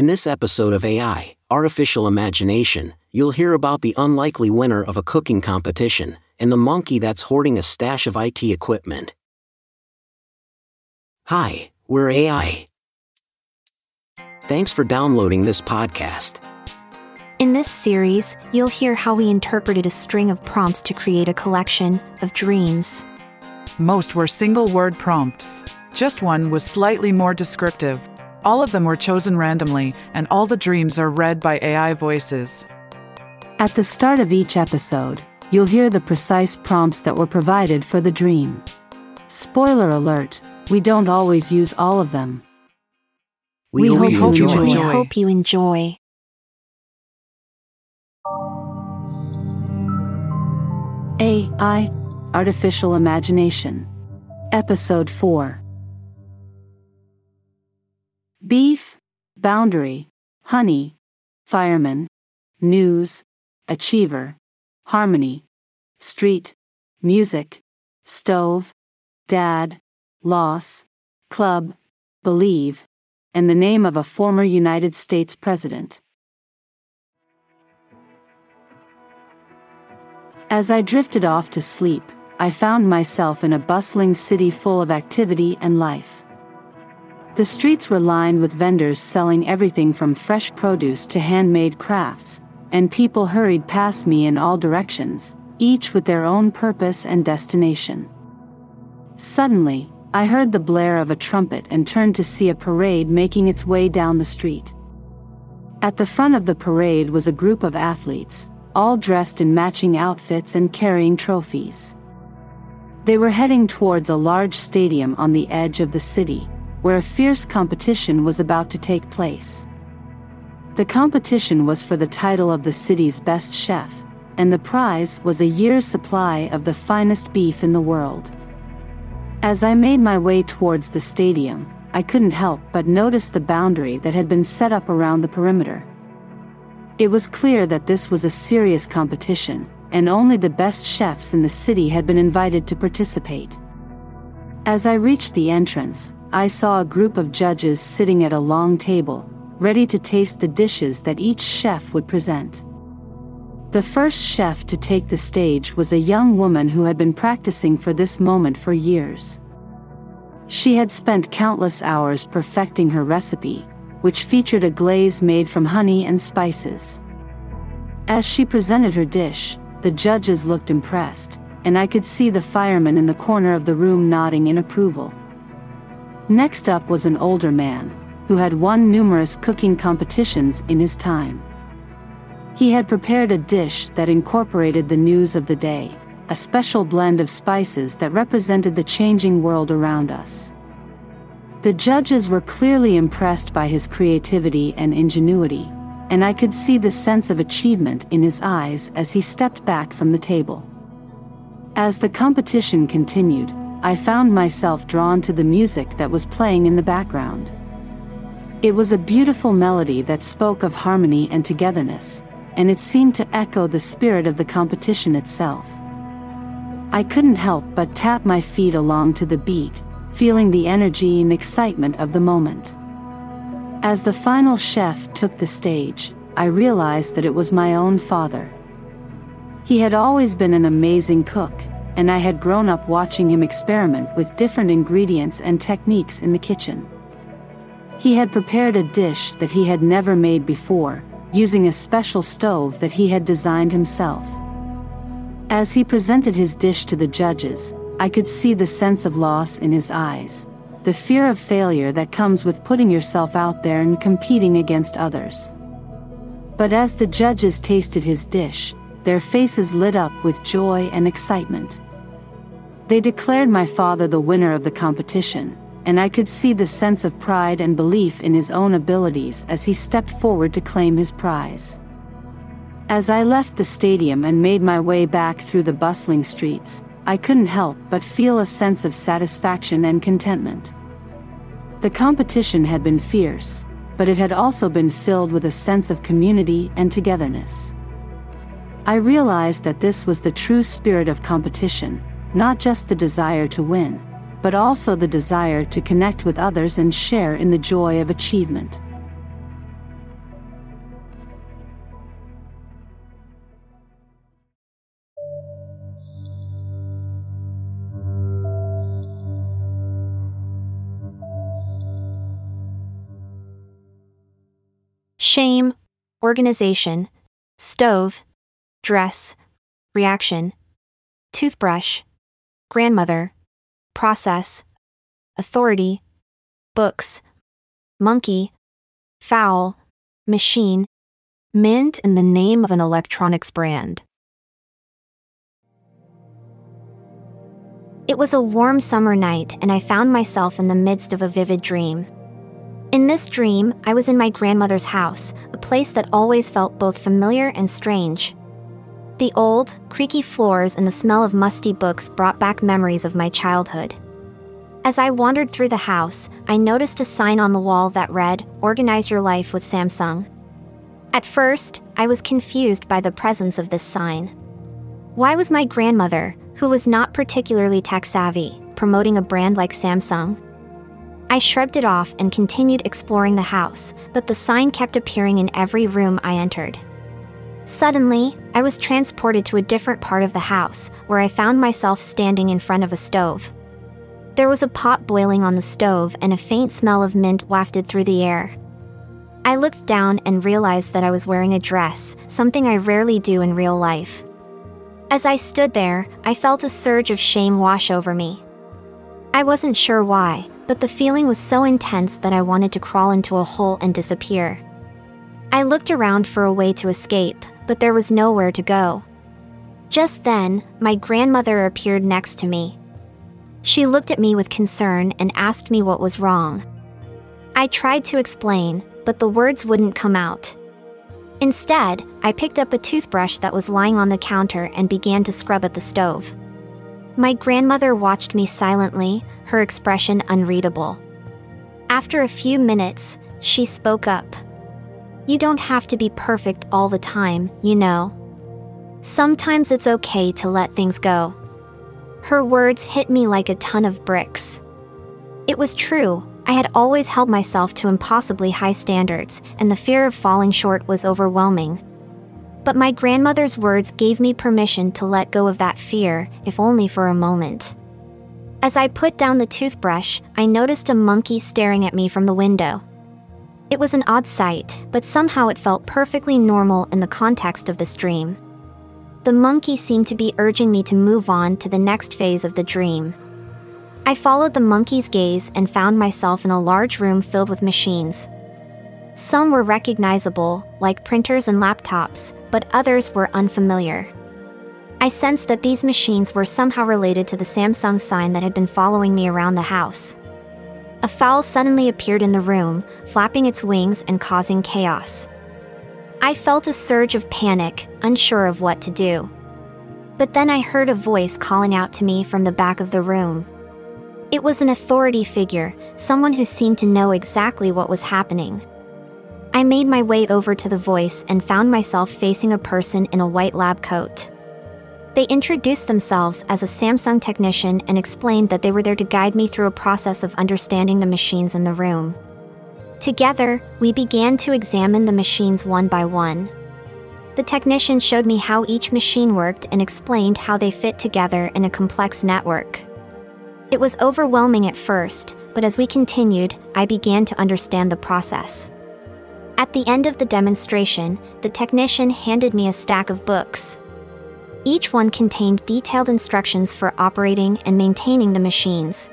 [0.00, 5.02] In this episode of AI, Artificial Imagination, you'll hear about the unlikely winner of a
[5.02, 9.12] cooking competition and the monkey that's hoarding a stash of IT equipment.
[11.26, 12.64] Hi, we're AI.
[14.44, 16.40] Thanks for downloading this podcast.
[17.38, 21.34] In this series, you'll hear how we interpreted a string of prompts to create a
[21.34, 23.04] collection of dreams.
[23.78, 25.62] Most were single word prompts.
[25.92, 28.00] Just one was slightly more descriptive.
[28.44, 32.64] All of them were chosen randomly, and all the dreams are read by AI voices.
[33.58, 38.00] At the start of each episode, you'll hear the precise prompts that were provided for
[38.00, 38.62] the dream.
[39.28, 40.40] Spoiler alert,
[40.70, 42.42] we don't always use all of them.
[43.72, 44.64] We, We hope, hope you you enjoy.
[44.64, 45.96] We hope you enjoy.
[51.20, 51.90] AI
[52.32, 53.86] Artificial Imagination.
[54.52, 55.59] Episode 4
[58.50, 58.98] Beef,
[59.36, 60.08] Boundary,
[60.42, 60.96] Honey,
[61.46, 62.08] Fireman,
[62.60, 63.22] News,
[63.68, 64.34] Achiever,
[64.86, 65.44] Harmony,
[66.00, 66.54] Street,
[67.00, 67.60] Music,
[68.04, 68.72] Stove,
[69.28, 69.78] Dad,
[70.24, 70.84] Loss,
[71.30, 71.74] Club,
[72.24, 72.88] Believe,
[73.32, 76.00] and the name of a former United States President.
[80.50, 82.02] As I drifted off to sleep,
[82.40, 86.24] I found myself in a bustling city full of activity and life.
[87.40, 92.38] The streets were lined with vendors selling everything from fresh produce to handmade crafts,
[92.70, 98.10] and people hurried past me in all directions, each with their own purpose and destination.
[99.16, 103.48] Suddenly, I heard the blare of a trumpet and turned to see a parade making
[103.48, 104.74] its way down the street.
[105.80, 109.96] At the front of the parade was a group of athletes, all dressed in matching
[109.96, 111.96] outfits and carrying trophies.
[113.06, 116.46] They were heading towards a large stadium on the edge of the city,
[116.82, 119.66] where a fierce competition was about to take place.
[120.76, 124.04] The competition was for the title of the city's best chef,
[124.38, 128.30] and the prize was a year's supply of the finest beef in the world.
[129.42, 133.98] As I made my way towards the stadium, I couldn't help but notice the boundary
[133.98, 135.84] that had been set up around the perimeter.
[136.98, 141.42] It was clear that this was a serious competition, and only the best chefs in
[141.42, 143.58] the city had been invited to participate.
[144.66, 148.78] As I reached the entrance, I saw a group of judges sitting at a long
[148.78, 152.62] table, ready to taste the dishes that each chef would present.
[153.72, 157.76] The first chef to take the stage was a young woman who had been practicing
[157.76, 159.40] for this moment for years.
[160.46, 163.66] She had spent countless hours perfecting her recipe,
[164.02, 167.00] which featured a glaze made from honey and spices.
[168.06, 172.98] As she presented her dish, the judges looked impressed, and I could see the fireman
[172.98, 175.12] in the corner of the room nodding in approval.
[176.30, 177.90] Next up was an older man,
[178.28, 181.42] who had won numerous cooking competitions in his time.
[182.54, 185.92] He had prepared a dish that incorporated the news of the day,
[186.28, 190.52] a special blend of spices that represented the changing world around us.
[191.62, 195.68] The judges were clearly impressed by his creativity and ingenuity,
[196.10, 199.92] and I could see the sense of achievement in his eyes as he stepped back
[199.92, 200.64] from the table.
[201.74, 203.52] As the competition continued,
[203.82, 207.50] I found myself drawn to the music that was playing in the background.
[208.60, 212.22] It was a beautiful melody that spoke of harmony and togetherness,
[212.56, 215.66] and it seemed to echo the spirit of the competition itself.
[216.92, 221.32] I couldn't help but tap my feet along to the beat, feeling the energy and
[221.32, 222.74] excitement of the moment.
[223.82, 228.52] As the final chef took the stage, I realized that it was my own father.
[229.64, 231.62] He had always been an amazing cook,
[231.96, 236.38] and I had grown up watching him experiment with different ingredients and techniques in the
[236.38, 236.88] kitchen.
[237.98, 241.02] He had prepared a dish that he had never made before,
[241.32, 244.26] using a special stove that he had designed himself.
[245.50, 249.58] As he presented his dish to the judges, I could see the sense of loss
[249.58, 250.46] in his eyes,
[250.84, 255.52] the fear of failure that comes with putting yourself out there and competing against others.
[256.56, 258.74] But as the judges tasted his dish,
[259.04, 261.80] their faces lit up with joy and excitement.
[262.88, 265.56] They declared my father the winner of the competition,
[265.86, 269.64] and I could see the sense of pride and belief in his own abilities as
[269.64, 271.80] he stepped forward to claim his prize.
[272.88, 277.16] As I left the stadium and made my way back through the bustling streets, I
[277.16, 280.72] couldn't help but feel a sense of satisfaction and contentment.
[281.80, 283.64] The competition had been fierce,
[283.96, 287.74] but it had also been filled with a sense of community and togetherness.
[288.90, 292.02] I realized that this was the true spirit of competition,
[292.34, 294.02] not just the desire to win,
[294.42, 298.80] but also the desire to connect with others and share in the joy of achievement.
[315.16, 315.74] Shame,
[316.24, 317.08] organization,
[317.56, 318.24] stove,
[318.82, 319.36] dress,
[319.94, 320.52] reaction,
[321.32, 322.02] toothbrush,
[322.70, 323.32] grandmother,
[323.94, 324.64] process,
[325.36, 326.02] authority,
[326.74, 327.20] books,
[327.98, 328.52] monkey,
[329.20, 329.76] foul,
[330.26, 330.86] machine,
[331.52, 334.02] mint, and the name of an electronics brand.
[338.08, 341.28] It was a warm summer night, and I found myself in the midst of a
[341.28, 342.06] vivid dream.
[342.92, 346.98] In this dream, I was in my grandmother's house, a place that always felt both
[346.98, 348.34] familiar and strange.
[349.20, 353.28] The old, creaky floors and the smell of musty books brought back memories of my
[353.28, 353.94] childhood.
[354.82, 358.46] As I wandered through the house, I noticed a sign on the wall that read,
[358.62, 360.24] Organize Your Life with Samsung.
[361.12, 364.28] At first, I was confused by the presence of this sign.
[365.16, 370.40] Why was my grandmother, who was not particularly tech savvy, promoting a brand like Samsung?
[371.28, 375.54] I shrugged it off and continued exploring the house, but the sign kept appearing in
[375.54, 376.78] every room I entered.
[377.70, 381.98] Suddenly, I was transported to a different part of the house, where I found myself
[381.98, 383.52] standing in front of a stove.
[384.34, 387.86] There was a pot boiling on the stove, and a faint smell of mint wafted
[387.86, 388.54] through the air.
[389.44, 393.40] I looked down and realized that I was wearing a dress, something I rarely do
[393.40, 394.24] in real life.
[395.10, 398.42] As I stood there, I felt a surge of shame wash over me.
[399.32, 403.10] I wasn't sure why, but the feeling was so intense that I wanted to crawl
[403.10, 404.58] into a hole and disappear.
[405.50, 409.00] I looked around for a way to escape, but there was nowhere to go.
[409.90, 412.76] Just then, my grandmother appeared next to me.
[413.62, 416.64] She looked at me with concern and asked me what was wrong.
[417.54, 420.52] I tried to explain, but the words wouldn't come out.
[421.40, 425.30] Instead, I picked up a toothbrush that was lying on the counter and began to
[425.30, 426.34] scrub at the stove.
[427.16, 430.98] My grandmother watched me silently, her expression unreadable.
[431.88, 434.26] After a few minutes, she spoke up.
[435.30, 438.12] You don't have to be perfect all the time, you know.
[439.00, 441.32] Sometimes it's okay to let things go.
[442.22, 444.58] Her words hit me like a ton of bricks.
[445.46, 450.04] It was true, I had always held myself to impossibly high standards, and the fear
[450.04, 451.80] of falling short was overwhelming.
[452.64, 456.88] But my grandmother's words gave me permission to let go of that fear, if only
[456.88, 457.76] for a moment.
[458.64, 462.34] As I put down the toothbrush, I noticed a monkey staring at me from the
[462.34, 462.82] window.
[463.70, 467.78] It was an odd sight, but somehow it felt perfectly normal in the context of
[467.78, 468.36] this dream.
[469.22, 472.56] The monkey seemed to be urging me to move on to the next phase of
[472.56, 473.14] the dream.
[474.06, 478.26] I followed the monkey's gaze and found myself in a large room filled with machines.
[479.14, 484.08] Some were recognizable, like printers and laptops, but others were unfamiliar.
[485.00, 488.66] I sensed that these machines were somehow related to the Samsung sign that had been
[488.66, 490.16] following me around the house.
[491.02, 495.28] A fowl suddenly appeared in the room, flapping its wings and causing chaos.
[496.20, 499.30] I felt a surge of panic, unsure of what to do.
[500.18, 503.00] But then I heard a voice calling out to me from the back of the
[503.00, 503.46] room.
[504.30, 508.62] It was an authority figure, someone who seemed to know exactly what was happening.
[509.54, 513.20] I made my way over to the voice and found myself facing a person in
[513.20, 514.30] a white lab coat.
[515.14, 519.34] They introduced themselves as a Samsung technician and explained that they were there to guide
[519.34, 522.14] me through a process of understanding the machines in the room.
[523.00, 526.48] Together, we began to examine the machines one by one.
[527.34, 531.64] The technician showed me how each machine worked and explained how they fit together in
[531.64, 532.80] a complex network.
[533.70, 538.70] It was overwhelming at first, but as we continued, I began to understand the process.
[539.56, 543.76] At the end of the demonstration, the technician handed me a stack of books.
[544.64, 549.08] Each one contained detailed instructions for operating and maintaining the machines.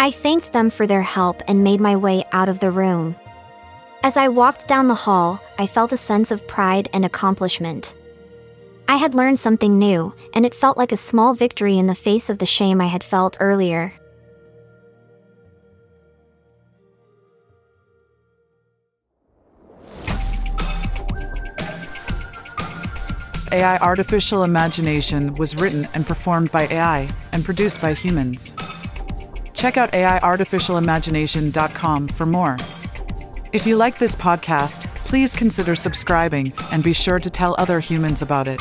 [0.00, 3.16] I thanked them for their help and made my way out of the room.
[4.02, 7.94] As I walked down the hall, I felt a sense of pride and accomplishment.
[8.88, 12.30] I had learned something new, and it felt like a small victory in the face
[12.30, 13.92] of the shame I had felt earlier.
[23.56, 28.52] AI Artificial Imagination was written and performed by AI and produced by humans.
[29.54, 32.58] Check out AIArtificialimagination.com for more.
[33.52, 38.20] If you like this podcast, please consider subscribing and be sure to tell other humans
[38.20, 38.60] about it.